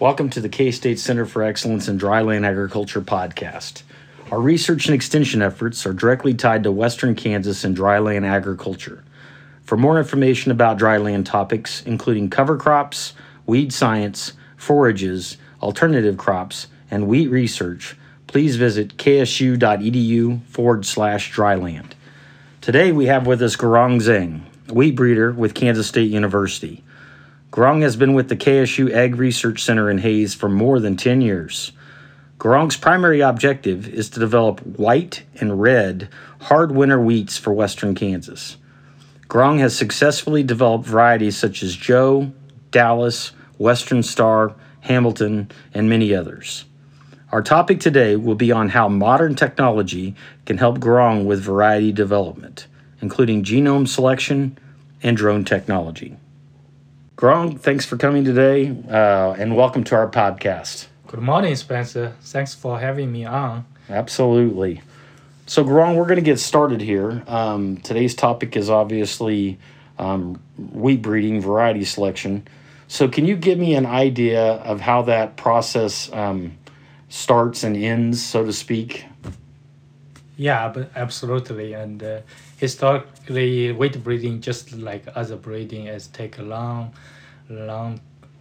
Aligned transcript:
Welcome 0.00 0.30
to 0.30 0.40
the 0.40 0.48
K 0.48 0.70
State 0.70 1.00
Center 1.00 1.26
for 1.26 1.42
Excellence 1.42 1.88
in 1.88 1.98
Dryland 1.98 2.46
Agriculture 2.46 3.00
podcast. 3.00 3.82
Our 4.30 4.40
research 4.40 4.86
and 4.86 4.94
extension 4.94 5.42
efforts 5.42 5.84
are 5.86 5.92
directly 5.92 6.34
tied 6.34 6.62
to 6.62 6.70
Western 6.70 7.16
Kansas 7.16 7.64
and 7.64 7.76
dryland 7.76 8.24
agriculture. 8.24 9.02
For 9.64 9.76
more 9.76 9.98
information 9.98 10.52
about 10.52 10.78
dryland 10.78 11.24
topics, 11.24 11.82
including 11.82 12.30
cover 12.30 12.56
crops, 12.56 13.14
weed 13.44 13.72
science, 13.72 14.34
forages, 14.56 15.36
alternative 15.60 16.16
crops, 16.16 16.68
and 16.92 17.08
wheat 17.08 17.26
research, 17.26 17.96
please 18.28 18.54
visit 18.54 18.98
ksu.edu 18.98 20.44
forward 20.44 20.86
slash 20.86 21.34
dryland. 21.34 21.94
Today 22.60 22.92
we 22.92 23.06
have 23.06 23.26
with 23.26 23.42
us 23.42 23.56
Guorong 23.56 24.00
Zhang, 24.00 24.42
wheat 24.72 24.94
breeder 24.94 25.32
with 25.32 25.54
Kansas 25.54 25.88
State 25.88 26.12
University. 26.12 26.84
Guorong 27.50 27.80
has 27.80 27.96
been 27.96 28.12
with 28.12 28.28
the 28.28 28.36
KSU 28.36 28.92
Ag 28.92 29.16
Research 29.16 29.62
Center 29.62 29.90
in 29.90 29.98
Hays 29.98 30.34
for 30.34 30.50
more 30.50 30.78
than 30.78 30.98
10 30.98 31.22
years. 31.22 31.72
Guorong's 32.38 32.76
primary 32.76 33.20
objective 33.20 33.88
is 33.88 34.10
to 34.10 34.20
develop 34.20 34.60
white 34.60 35.24
and 35.40 35.60
red 35.60 36.10
hard 36.42 36.72
winter 36.72 36.98
wheats 36.98 37.38
for 37.38 37.54
western 37.54 37.94
Kansas. 37.94 38.58
Guorong 39.28 39.58
has 39.60 39.76
successfully 39.76 40.42
developed 40.42 40.84
varieties 40.84 41.38
such 41.38 41.62
as 41.62 41.74
Joe, 41.74 42.32
Dallas, 42.70 43.32
Western 43.56 44.02
Star, 44.02 44.54
Hamilton, 44.80 45.50
and 45.72 45.88
many 45.88 46.14
others. 46.14 46.66
Our 47.32 47.42
topic 47.42 47.80
today 47.80 48.16
will 48.16 48.34
be 48.34 48.52
on 48.52 48.68
how 48.68 48.90
modern 48.90 49.34
technology 49.34 50.14
can 50.44 50.58
help 50.58 50.80
Guorong 50.80 51.24
with 51.24 51.40
variety 51.40 51.92
development, 51.92 52.66
including 53.00 53.42
genome 53.42 53.88
selection 53.88 54.58
and 55.02 55.16
drone 55.16 55.46
technology. 55.46 56.18
Guorong, 57.18 57.58
thanks 57.58 57.84
for 57.84 57.96
coming 57.96 58.24
today 58.24 58.68
uh, 58.88 59.32
and 59.32 59.56
welcome 59.56 59.82
to 59.82 59.96
our 59.96 60.08
podcast. 60.08 60.86
Good 61.08 61.18
morning, 61.18 61.56
Spencer. 61.56 62.14
Thanks 62.20 62.54
for 62.54 62.78
having 62.78 63.10
me 63.10 63.24
on. 63.24 63.66
Absolutely. 63.90 64.82
So, 65.44 65.64
Guorong, 65.64 65.96
we're 65.96 66.04
going 66.04 66.20
to 66.20 66.22
get 66.22 66.38
started 66.38 66.80
here. 66.80 67.24
Um, 67.26 67.78
today's 67.78 68.14
topic 68.14 68.56
is 68.56 68.70
obviously 68.70 69.58
um, 69.98 70.40
wheat 70.56 71.02
breeding, 71.02 71.40
variety 71.40 71.84
selection. 71.84 72.46
So, 72.86 73.08
can 73.08 73.26
you 73.26 73.34
give 73.34 73.58
me 73.58 73.74
an 73.74 73.86
idea 73.86 74.40
of 74.40 74.80
how 74.80 75.02
that 75.02 75.36
process 75.36 76.12
um, 76.12 76.56
starts 77.08 77.64
and 77.64 77.76
ends, 77.76 78.24
so 78.24 78.44
to 78.44 78.52
speak? 78.52 79.06
Yeah, 80.38 80.68
but 80.68 80.90
absolutely. 80.96 81.72
And 81.74 82.02
uh, 82.02 82.20
historically, 82.56 83.72
wheat 83.72 84.02
breeding, 84.02 84.40
just 84.40 84.72
like 84.72 85.04
other 85.14 85.36
breeding, 85.36 85.86
is 85.88 86.06
take 86.06 86.38
a 86.38 86.42
long, 86.42 86.94
long 87.50 88.00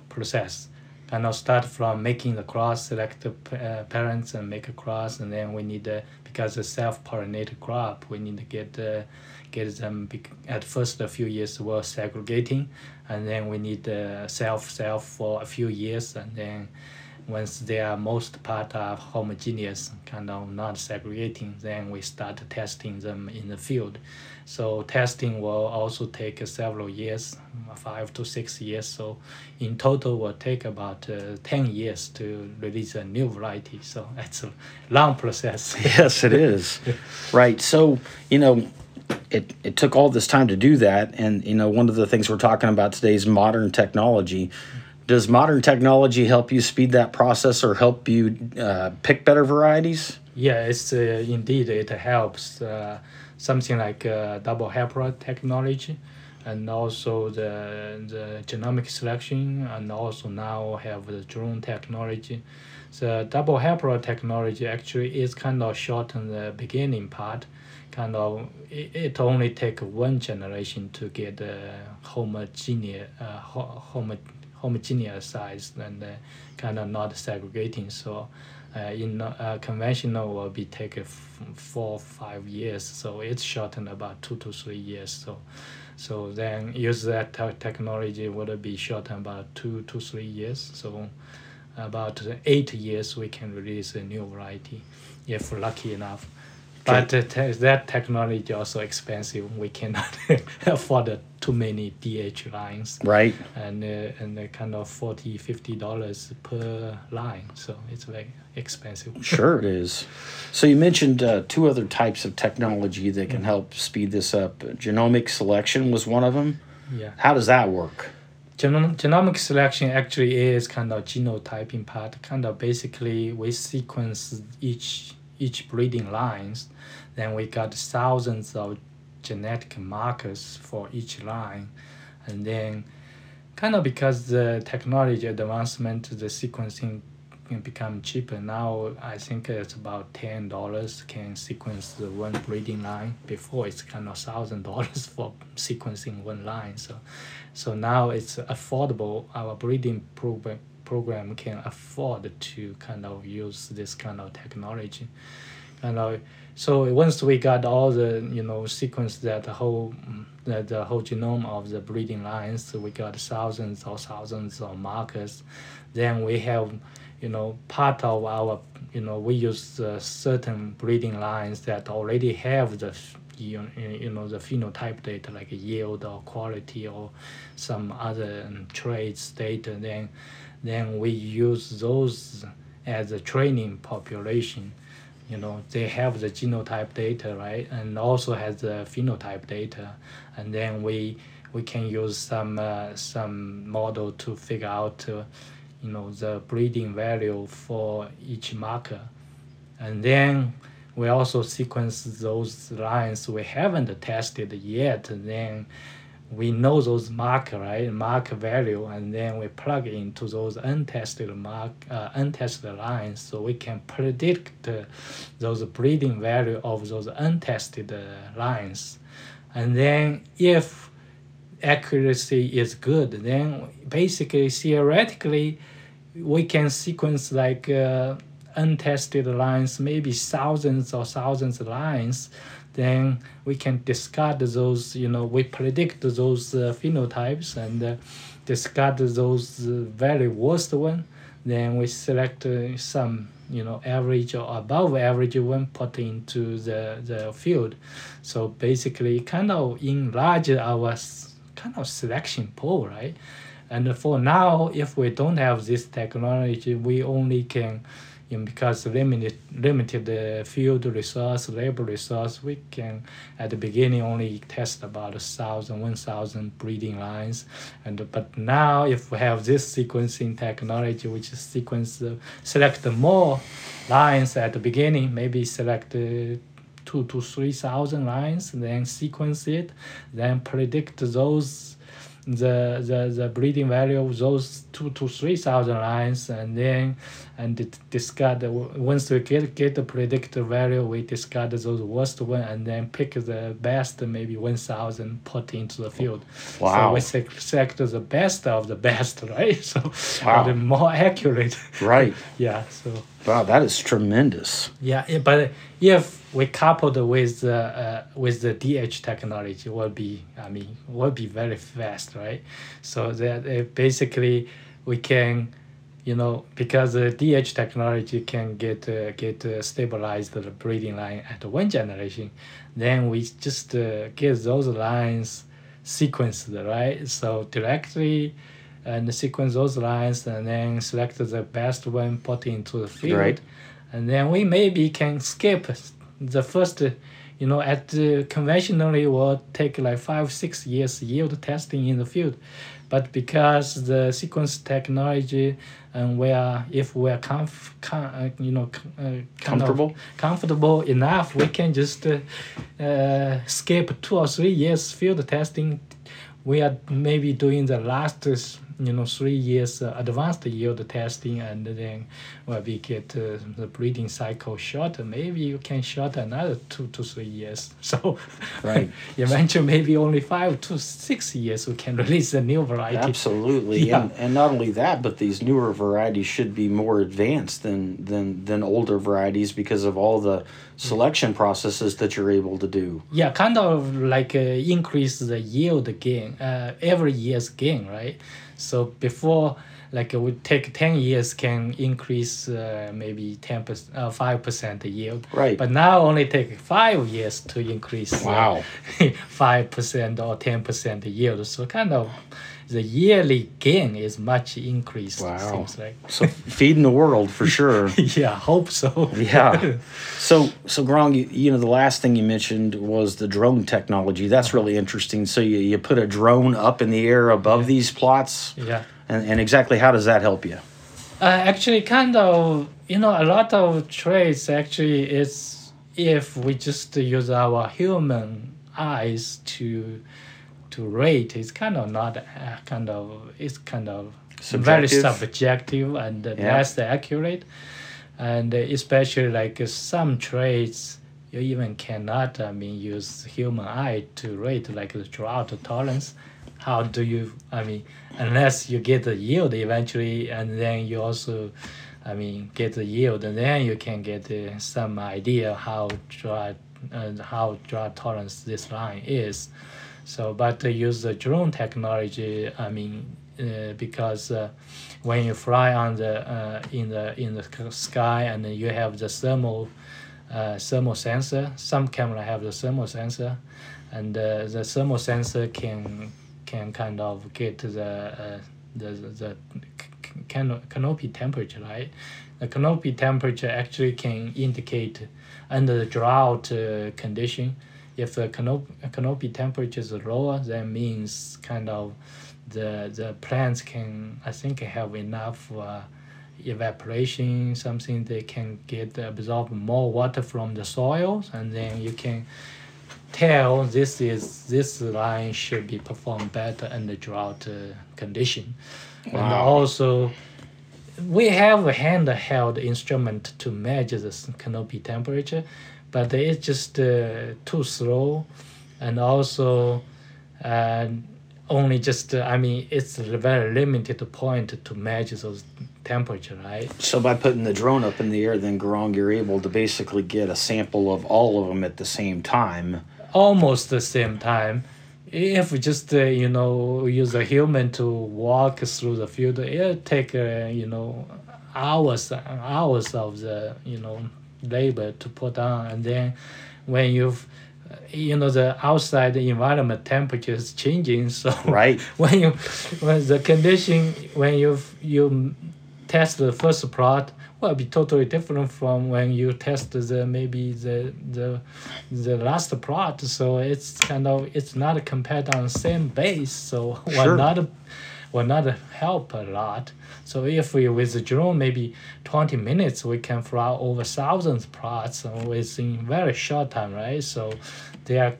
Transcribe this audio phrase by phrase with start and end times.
[0.09, 0.70] process.
[1.08, 5.20] Kind of start from making the cross, select the uh, parents and make a cross,
[5.22, 9.03] and then we need uh, because a self-pollinated crop, we need to get uh,
[9.52, 10.09] get them
[10.48, 12.70] at first a few years we're segregating,
[13.09, 16.68] and then we need uh, self self for a few years, and then
[17.28, 23.00] once they are most part of homogeneous, kind of not segregating, then we start testing
[23.00, 23.97] them in the field.
[24.45, 27.36] So testing will also take several years,
[27.75, 28.86] five to six years.
[28.86, 29.17] So
[29.59, 33.80] in total will take about uh, 10 years to release a new variety.
[33.81, 34.52] So it's a
[34.89, 35.75] long process.
[35.84, 36.80] yes, it is.
[37.34, 37.59] right.
[37.59, 38.66] So, you know,
[39.29, 41.16] it, it took all this time to do that.
[41.18, 44.50] And, you know, one of the things we're talking about today is modern technology.
[45.07, 50.19] Does modern technology help you speed that process or help you uh, pick better varieties?
[50.35, 52.62] Yeah, it's uh, indeed it helps.
[52.62, 53.00] Uh,
[53.38, 55.97] something like uh, double haploid technology,
[56.46, 62.44] and also the the genomic selection, and also now have the drone technology.
[63.00, 67.46] The double haploid technology actually is kind of shorten the beginning part.
[67.91, 74.17] Kind of it, it only take one generation to get a homogeneous uh, homo
[74.57, 76.07] homogeneous size and uh,
[76.57, 77.90] kind of not segregating.
[77.90, 78.28] So
[78.75, 82.84] uh, in uh, conventional will be take four five years.
[82.84, 85.12] So it's shortened about two to three years.
[85.12, 85.38] So
[85.96, 90.59] so then use that technology would be shortened about two to three years.
[90.73, 91.09] So
[91.75, 94.81] about eight years we can release a new variety
[95.28, 96.28] if lucky enough.
[96.85, 99.57] But uh, te- that technology also expensive.
[99.57, 100.17] We cannot
[100.66, 103.00] afford too many DH lines.
[103.03, 103.34] Right.
[103.56, 107.50] And uh, and uh, kind of 40 50 dollars per line.
[107.53, 109.13] So it's very expensive.
[109.22, 110.06] sure it is.
[110.52, 113.46] So you mentioned uh, two other types of technology that can mm-hmm.
[113.46, 114.59] help speed this up.
[114.59, 116.59] Genomic selection was one of them.
[116.94, 117.12] Yeah.
[117.18, 118.09] How does that work?
[118.58, 122.22] Genom- genomic selection actually is kind of genotyping part.
[122.22, 126.68] Kind of basically we sequence each each breeding lines,
[127.16, 128.78] then we got thousands of
[129.22, 131.69] genetic markers for each line,
[132.25, 132.85] and then
[133.55, 137.01] kind of because the technology advancement, the sequencing
[137.47, 138.39] can become cheaper.
[138.39, 143.16] Now I think it's about ten dollars can sequence the one breeding line.
[143.25, 146.78] Before it's kind of thousand dollars for sequencing one line.
[146.78, 146.99] So,
[147.53, 149.25] so now it's affordable.
[149.34, 155.07] Our breeding program program can afford to kind of use this kind of technology.
[155.84, 156.22] And
[156.56, 159.94] so once we got all the you know sequence that the whole
[160.46, 165.44] that the whole genome of the breeding lines, we got thousands or thousands of markers.
[165.94, 166.74] Then we have
[167.22, 168.59] you know part of our
[168.94, 172.96] you know we use uh, certain breeding lines that already have the
[173.38, 177.12] you, you know the phenotype data like yield or quality or
[177.56, 180.09] some other um, traits data then
[180.64, 182.46] then we use those
[182.85, 184.73] as a training population.
[185.29, 189.96] You know, they have the genotype data, right, and also has the phenotype data,
[190.38, 191.18] and then we
[191.53, 195.24] we can use some uh, some model to figure out, uh,
[195.84, 199.02] you know, the breeding value for each marker,
[199.79, 200.53] and then
[200.96, 205.09] we also sequence those lines we haven't tested yet.
[205.12, 205.68] Then
[206.32, 211.72] we know those marker right mark value and then we plug into those untested mark
[211.90, 214.84] uh, untested lines so we can predict uh,
[215.40, 219.00] those breeding value of those untested uh, lines.
[219.56, 220.91] And then if
[221.64, 225.59] accuracy is good then basically theoretically
[226.14, 228.16] we can sequence like uh,
[228.56, 232.30] untested lines maybe thousands or thousands of lines
[232.78, 237.96] then we can discard those, you know, we predict those uh, phenotypes and uh,
[238.46, 241.03] discard those uh, very worst one.
[241.44, 247.02] Then we select uh, some, you know, average or above average one put into the,
[247.03, 247.74] the field.
[248.22, 250.96] So basically kind of enlarge our
[251.56, 253.16] kind of selection pool, right?
[253.72, 257.84] And for now, if we don't have this technology, we only can
[258.29, 263.03] because limited limited field resource, labor resource, we can
[263.39, 267.46] at the beginning only test about a thousand, one thousand breeding lines,
[267.86, 273.39] and but now if we have this sequencing technology, which is sequence uh, select more
[273.89, 275.96] lines at the beginning, maybe select.
[275.96, 276.38] Uh,
[276.86, 279.72] two to three thousand lines, then sequence it,
[280.13, 281.76] then predict those
[282.27, 286.98] the, the, the breeding value of those two to three thousand lines and then
[287.38, 292.65] and discard once we get get the predicted value we discard those worst one and
[292.68, 296.25] then pick the best maybe 1000 put into the field.
[296.60, 296.98] Wow.
[297.00, 299.63] so we select the best of the best right?
[299.63, 299.91] So
[300.25, 300.44] wow.
[300.44, 301.58] the more accurate.
[301.82, 302.13] Right.
[302.38, 302.91] Yeah so
[303.27, 305.51] wow that is tremendous yeah but
[305.82, 311.12] if we coupled with the uh, with the DH technology will be I mean will
[311.12, 312.44] be very fast, right?
[312.82, 314.50] So that uh, basically
[314.86, 315.53] we can,
[316.03, 321.24] you know, because the DH technology can get uh, get uh, stabilized the breeding line
[321.30, 322.32] at one generation,
[322.75, 325.46] then we just uh, get those lines
[325.84, 327.08] sequenced, right?
[327.08, 328.36] So directly
[328.88, 333.19] and sequence those lines and then select the best one put into the field.
[333.19, 333.41] Right.
[333.91, 335.67] And then we maybe can skip
[336.19, 336.81] the first,
[337.39, 342.05] you know, at uh, conventionally will take like five six years yield testing in the
[342.05, 342.38] field,
[342.89, 345.57] but because the sequence technology
[345.93, 348.69] and we are if we are comf, com, uh, you know
[349.00, 352.19] uh, comfortable comfortable enough, we can just uh,
[352.79, 355.79] uh, skip two or three years field testing.
[356.45, 358.25] We are maybe doing the last
[358.79, 362.06] you know three years uh, advanced yield testing and then
[362.46, 367.03] well, we get uh, the breeding cycle shorter maybe you can short another two to
[367.03, 367.74] three years.
[367.82, 368.18] So
[368.63, 368.91] right.
[369.18, 372.98] eventually maybe only five to six years we can release a new variety.
[372.98, 373.79] Absolutely.
[373.79, 374.01] Yeah.
[374.01, 378.46] and, and not only that but these newer varieties should be more advanced than than
[378.46, 380.44] than older varieties because of all the
[380.75, 383.01] selection processes that you're able to do.
[383.12, 388.20] Yeah kind of like uh, increase the yield gain uh, every year's gain right
[388.58, 389.56] so before,
[389.92, 395.27] like it would take 10 years can increase uh, maybe 10 percent, uh, 5% yield.
[395.32, 395.58] Right.
[395.58, 398.63] But now only take five years to increase uh, wow.
[399.00, 401.48] 5% or 10% yield.
[401.48, 402.12] So kind of
[402.67, 405.22] the yearly gain is much increased.
[405.22, 405.38] Wow.
[405.38, 405.96] Seems like.
[406.10, 407.88] so feeding the world for sure.
[407.98, 409.10] yeah, hope so.
[409.15, 409.77] yeah.
[410.17, 414.27] So so Guorong, you, you, know the last thing you mentioned was the drone technology.
[414.27, 415.25] That's really interesting.
[415.25, 417.67] So you, you put a drone up in the air above yeah.
[417.67, 418.53] these plots.
[418.58, 418.84] Yeah.
[419.08, 420.58] And, and exactly how does that help you?
[421.22, 426.98] Uh, actually, kind of, you know, a lot of traits actually is if we just
[426.98, 430.03] use our human eyes to
[430.77, 432.22] to rate is kind of not uh,
[432.65, 434.63] kind of it's kind of subjective.
[434.63, 436.53] very subjective and yeah.
[436.53, 437.43] less accurate
[438.19, 441.00] and especially like some traits
[441.31, 446.13] you even cannot i mean use human eye to rate like the drought tolerance
[446.60, 447.84] how do you i mean
[448.19, 451.51] unless you get the yield eventually and then you also
[452.05, 456.55] i mean get the yield and then you can get uh, some idea how drought
[456.93, 459.50] uh, how drought tolerance this line is
[460.08, 462.50] so, but uh, use the drone technology.
[462.58, 464.50] I mean, uh, because uh,
[465.04, 469.10] when you fly on the uh, in the in the sky and you have the
[469.10, 469.68] thermal
[470.32, 471.52] uh, thermal sensor.
[471.58, 473.38] Some camera have the thermal sensor,
[473.92, 476.14] and uh, the thermal sensor can
[476.46, 478.40] can kind of get the
[478.78, 479.36] the the
[480.30, 481.90] can canopy temperature, right?
[482.40, 485.06] The canopy temperature actually can indicate
[485.50, 486.50] under the drought
[486.96, 487.58] condition
[487.98, 491.94] if the canopy, canopy temperature is lower, that means kind of
[492.48, 495.82] the the plants can I think have enough uh,
[496.46, 502.25] evaporation, something they can get absorb more water from the soils, and then you can
[503.12, 508.54] tell this is this line should be performed better under drought uh, condition,
[509.06, 510.12] and also
[511.08, 515.44] we have a handheld instrument to measure the canopy temperature,
[515.91, 518.25] but it's just uh, too slow,
[518.79, 519.82] and also
[520.44, 520.88] uh,
[521.50, 525.44] only just uh, I mean it's a very limited point to measure those
[525.84, 526.70] temperature, right?
[526.82, 530.03] So by putting the drone up in the air, then Guorong, you're able to basically
[530.03, 532.82] get a sample of all of them at the same time.
[533.13, 534.63] almost the same time.
[535.10, 539.77] If we just uh, you know use a human to walk through the field, it'll
[539.77, 541.08] take uh, you know
[541.56, 543.98] hours hours of the you know
[544.44, 546.13] labor to put on, and then
[546.65, 547.27] when you've
[547.91, 551.79] you know the outside environment temperature is changing, so Right.
[551.98, 552.29] when you
[552.79, 555.36] when the condition when you you
[555.88, 560.91] test the first plot will be totally different from when you test the maybe the
[561.12, 561.39] the
[561.91, 566.79] the last plot so it's kind of it's not compared on the same base so
[566.89, 567.10] Sure.
[567.12, 567.48] will not
[568.18, 569.72] will not help a lot.
[570.04, 575.04] So if we with the drone maybe 20 minutes we can fly over thousands plots
[575.04, 577.04] within very short time right?
[577.04, 577.34] So
[577.86, 578.16] they are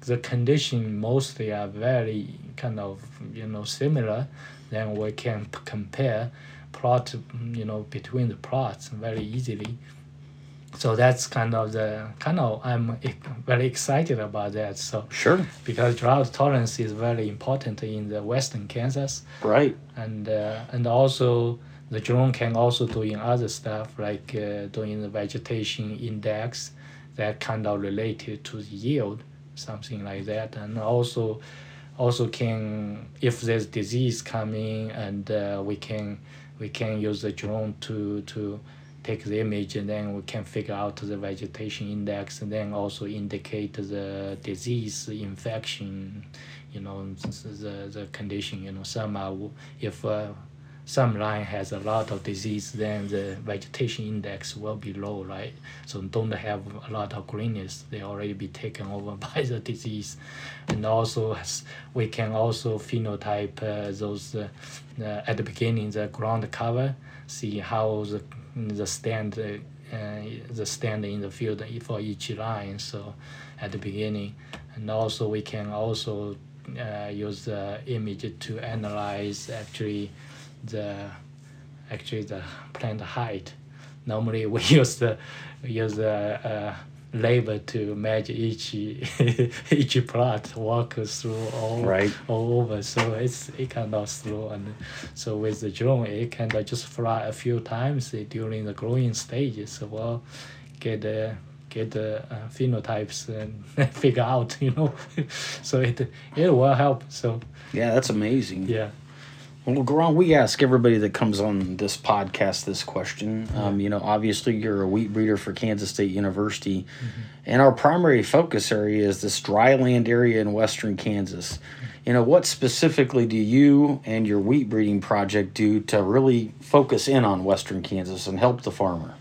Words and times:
the 0.00 0.18
condition 0.18 0.98
mostly 0.98 1.52
are 1.52 1.66
very 1.68 2.28
kind 2.56 2.78
of 2.78 3.00
you 3.32 3.46
know 3.46 3.64
similar 3.64 4.26
then 4.70 4.94
we 4.94 5.12
can 5.12 5.46
compare 5.64 6.30
plot 6.72 7.14
you 7.52 7.64
know 7.64 7.80
between 7.90 8.28
the 8.28 8.36
plots 8.36 8.88
very 8.88 9.22
easily 9.22 9.78
so 10.78 10.94
that's 10.94 11.26
kind 11.26 11.54
of 11.54 11.72
the 11.72 12.06
kind 12.20 12.38
of 12.38 12.60
i'm 12.64 12.96
very 13.46 13.66
excited 13.66 14.18
about 14.20 14.52
that 14.52 14.78
so 14.78 15.04
Sure. 15.10 15.40
because 15.64 15.96
drought 15.96 16.32
tolerance 16.32 16.78
is 16.78 16.92
very 16.92 17.28
important 17.28 17.82
in 17.82 18.08
the 18.08 18.22
western 18.22 18.68
kansas 18.68 19.22
Right. 19.42 19.76
and 19.96 20.28
uh, 20.28 20.60
and 20.72 20.86
also 20.86 21.58
the 21.90 22.00
drone 22.00 22.32
can 22.32 22.54
also 22.56 22.86
doing 22.86 23.16
other 23.16 23.48
stuff 23.48 23.98
like 23.98 24.34
uh, 24.34 24.66
doing 24.66 25.02
the 25.02 25.08
vegetation 25.08 25.96
index 25.98 26.72
that 27.16 27.40
kind 27.40 27.66
of 27.66 27.80
related 27.80 28.44
to 28.44 28.58
the 28.58 28.76
yield 28.76 29.22
something 29.54 30.04
like 30.04 30.24
that 30.26 30.54
and 30.56 30.78
also 30.78 31.40
also 31.98 32.28
can 32.28 33.08
if 33.20 33.40
there's 33.40 33.66
disease 33.66 34.22
coming 34.22 34.90
and 34.92 35.30
uh, 35.32 35.60
we 35.64 35.74
can 35.74 36.18
we 36.60 36.68
can 36.68 37.00
use 37.00 37.22
the 37.22 37.32
drone 37.32 37.74
to 37.80 38.20
to 38.22 38.60
take 39.08 39.24
the 39.24 39.40
image 39.40 39.74
and 39.76 39.88
then 39.88 40.12
we 40.14 40.20
can 40.22 40.44
figure 40.44 40.74
out 40.74 40.96
the 40.96 41.16
vegetation 41.16 41.90
index 41.90 42.42
and 42.42 42.52
then 42.52 42.74
also 42.74 43.06
indicate 43.06 43.72
the 43.72 44.36
disease 44.42 45.08
infection 45.08 46.22
you 46.74 46.80
know 46.80 47.14
the 47.14 47.88
the 47.96 48.06
condition 48.12 48.62
you 48.62 48.70
know 48.70 48.82
some 48.82 49.16
are 49.16 49.34
if 49.80 50.04
uh, 50.04 50.28
some 50.88 51.18
line 51.18 51.44
has 51.44 51.72
a 51.72 51.78
lot 51.80 52.10
of 52.10 52.22
disease 52.22 52.72
then 52.72 53.06
the 53.08 53.36
vegetation 53.44 54.06
index 54.06 54.56
will 54.56 54.74
be 54.74 54.94
low 54.94 55.22
right? 55.22 55.52
So 55.84 56.00
don't 56.00 56.32
have 56.32 56.62
a 56.88 56.90
lot 56.90 57.12
of 57.12 57.26
greenness. 57.26 57.84
They 57.90 58.00
already 58.00 58.32
be 58.32 58.48
taken 58.48 58.86
over 58.86 59.10
by 59.34 59.42
the 59.42 59.60
disease. 59.60 60.16
And 60.68 60.86
also 60.86 61.36
we 61.92 62.08
can 62.08 62.32
also 62.32 62.78
phenotype 62.78 63.62
uh, 63.62 63.92
those 63.92 64.34
uh, 64.34 64.48
uh, 64.98 65.22
at 65.26 65.36
the 65.36 65.42
beginning 65.42 65.90
the 65.90 66.06
ground 66.06 66.50
cover 66.50 66.96
see 67.26 67.58
how 67.58 68.04
the 68.04 68.22
the 68.56 68.86
stand 68.86 69.38
uh, 69.38 69.94
uh, 69.94 70.22
the 70.48 70.64
stand 70.64 71.04
in 71.04 71.20
the 71.20 71.30
field 71.30 71.62
for 71.82 72.00
each 72.00 72.30
line. 72.30 72.78
So 72.78 73.12
at 73.60 73.72
the 73.72 73.78
beginning. 73.78 74.36
And 74.74 74.90
also 74.90 75.28
we 75.28 75.42
can 75.42 75.68
also 75.68 76.36
uh, 76.80 77.08
use 77.12 77.44
the 77.44 77.80
image 77.86 78.24
to 78.40 78.58
analyze 78.60 79.50
actually 79.50 80.10
the 80.64 81.10
actually 81.90 82.22
the 82.24 82.42
plant 82.72 83.00
height. 83.00 83.52
Normally 84.06 84.46
we 84.46 84.62
use 84.80 84.96
the 84.96 85.16
use 85.64 85.94
the 85.96 86.10
uh, 86.44 86.74
labor 87.14 87.58
to 87.58 87.94
measure 87.94 88.32
each 88.32 88.74
each 89.70 90.06
plot 90.06 90.52
walk 90.56 90.94
through 90.94 91.46
all 91.60 91.82
Right. 91.82 92.12
all 92.28 92.60
over. 92.60 92.82
So 92.82 93.14
it's 93.14 93.48
it 93.58 93.70
kind 93.70 93.94
of 93.94 94.08
slow 94.08 94.50
and 94.50 94.74
so 95.14 95.36
with 95.36 95.60
the 95.60 95.70
drone 95.70 96.06
it 96.06 96.30
kind 96.32 96.54
of 96.54 96.66
just 96.66 96.86
fly 96.86 97.22
a 97.22 97.32
few 97.32 97.60
times 97.60 98.10
during 98.28 98.64
the 98.66 98.74
growing 98.74 99.14
stages. 99.14 99.70
So 99.70 99.86
we'll 99.86 100.22
get 100.80 101.00
the 101.00 101.34
get 101.70 101.90
the 101.90 102.22
uh, 102.30 102.48
phenotypes 102.50 103.28
and 103.28 103.64
figure 103.94 104.22
out 104.22 104.56
you 104.60 104.70
know. 104.72 104.92
So 105.62 105.80
it 105.80 106.00
it 106.36 106.50
will 106.50 106.74
help. 106.74 107.04
So 107.08 107.40
Yeah, 107.72 107.94
that's 107.94 108.10
amazing. 108.10 108.68
yeah 108.68 108.90
Well, 109.68 109.84
Guorong, 109.84 110.14
we 110.14 110.34
ask 110.34 110.62
everybody 110.62 110.96
that 110.96 111.12
comes 111.12 111.40
on 111.40 111.76
this 111.76 111.94
podcast 111.94 112.64
this 112.64 112.82
question. 112.82 113.46
Um, 113.54 113.80
you 113.80 113.90
know, 113.90 114.00
obviously 114.02 114.56
you're 114.56 114.80
a 114.80 114.88
wheat 114.88 115.12
breeder 115.12 115.36
for 115.36 115.52
Kansas 115.52 115.90
State 115.90 116.10
University, 116.10 116.86
and 117.44 117.60
our 117.60 117.70
primary 117.70 118.22
focus 118.22 118.72
area 118.72 119.06
is 119.06 119.20
this 119.20 119.38
dry 119.42 119.74
land 119.74 120.08
area 120.08 120.40
in 120.40 120.54
western 120.54 120.96
Kansas. 120.96 121.58
You 122.06 122.14
know, 122.14 122.22
what 122.22 122.46
specifically 122.46 123.26
do 123.26 123.36
you 123.36 124.00
and 124.06 124.26
your 124.26 124.38
wheat 124.38 124.70
breeding 124.70 125.02
project 125.02 125.52
do 125.52 125.80
to 125.80 126.02
really 126.02 126.54
focus 126.62 127.06
in 127.06 127.26
on 127.26 127.44
western 127.44 127.82
Kansas 127.82 128.26
and 128.26 128.38
help 128.38 128.62
the 128.62 128.72
farmer? 128.72 129.16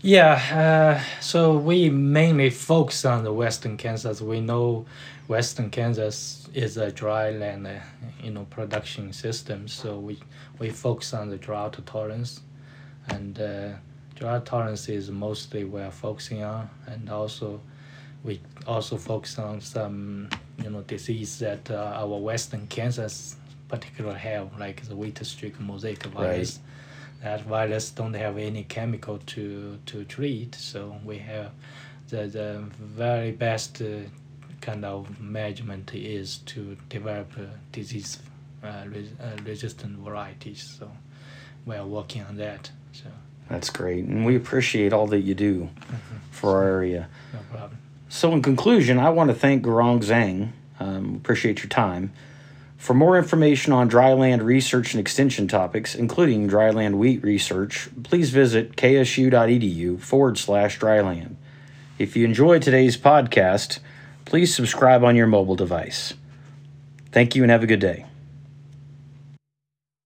Yeah, 0.00 1.00
uh, 1.00 1.20
so 1.20 1.56
we 1.56 1.90
mainly 1.90 2.50
focus 2.50 3.04
on 3.04 3.24
the 3.24 3.32
Western 3.32 3.76
Kansas. 3.76 4.20
We 4.20 4.40
know 4.40 4.86
Western 5.26 5.70
Kansas 5.70 6.48
is 6.54 6.76
a 6.76 6.92
dry 6.92 7.30
land, 7.30 7.66
uh, 7.66 7.80
you 8.22 8.30
know, 8.30 8.44
production 8.44 9.12
system. 9.12 9.66
So 9.66 9.98
we 9.98 10.20
we 10.60 10.70
focus 10.70 11.12
on 11.14 11.30
the 11.30 11.36
drought 11.36 11.84
tolerance, 11.84 12.42
and 13.08 13.40
uh, 13.40 13.70
drought 14.14 14.46
tolerance 14.46 14.88
is 14.88 15.10
mostly 15.10 15.64
we're 15.64 15.90
focusing 15.90 16.44
on, 16.44 16.70
and 16.86 17.10
also 17.10 17.60
we 18.22 18.40
also 18.68 18.96
focus 18.96 19.36
on 19.36 19.60
some 19.60 20.28
you 20.62 20.70
know 20.70 20.82
disease 20.82 21.40
that 21.40 21.68
uh, 21.72 21.92
our 21.96 22.18
Western 22.18 22.68
Kansas 22.68 23.34
particularly 23.66 24.20
have, 24.20 24.56
like 24.60 24.80
the 24.84 24.94
wheat 24.94 25.18
streak 25.26 25.58
mosaic 25.58 26.04
virus 26.04 26.60
that 27.22 27.42
virus 27.42 27.90
don't 27.90 28.14
have 28.14 28.38
any 28.38 28.64
chemical 28.64 29.18
to 29.26 29.78
to 29.86 30.04
treat 30.04 30.54
so 30.54 30.96
we 31.04 31.18
have 31.18 31.50
the 32.08 32.26
the 32.26 32.62
very 32.80 33.32
best 33.32 33.82
uh, 33.82 33.86
kind 34.60 34.84
of 34.84 35.20
management 35.20 35.94
is 35.94 36.38
to 36.38 36.76
develop 36.88 37.30
uh, 37.38 37.42
disease 37.72 38.18
uh, 38.64 38.84
res- 38.88 39.12
uh, 39.20 39.36
resistant 39.44 39.98
varieties 39.98 40.76
so 40.78 40.90
we 41.66 41.76
are 41.76 41.86
working 41.86 42.22
on 42.22 42.36
that 42.36 42.70
so 42.92 43.04
That's 43.48 43.70
great, 43.70 44.04
and 44.04 44.26
we 44.26 44.36
appreciate 44.36 44.92
all 44.92 45.06
that 45.08 45.20
you 45.20 45.34
do 45.34 45.68
for 46.30 46.58
our 46.58 46.64
area. 46.68 47.08
no 47.32 47.40
problem 47.50 47.78
So, 48.10 48.32
in 48.32 48.42
conclusion, 48.42 48.98
I 48.98 49.10
want 49.10 49.28
to 49.30 49.34
thank 49.34 49.62
Guorong 49.64 50.00
Zhang. 50.02 50.50
Um, 50.80 51.14
appreciate 51.16 51.58
your 51.62 51.68
time. 51.68 52.10
For 52.78 52.94
more 52.94 53.18
information 53.18 53.72
on 53.72 53.90
dryland 53.90 54.42
research 54.42 54.94
and 54.94 55.00
extension 55.00 55.48
topics, 55.48 55.96
including 55.96 56.48
dryland 56.48 56.94
wheat 56.94 57.22
research, 57.22 57.88
please 58.04 58.30
visit 58.30 58.76
ksu.edu 58.76 60.00
forward 60.00 60.38
slash 60.38 60.78
dryland. 60.78 61.34
If 61.98 62.16
you 62.16 62.24
enjoyed 62.24 62.62
today's 62.62 62.96
podcast, 62.96 63.80
please 64.24 64.54
subscribe 64.54 65.02
on 65.02 65.16
your 65.16 65.26
mobile 65.26 65.56
device. 65.56 66.14
Thank 67.10 67.34
you 67.34 67.42
and 67.42 67.50
have 67.50 67.64
a 67.64 67.66
good 67.66 67.80
day. 67.80 68.07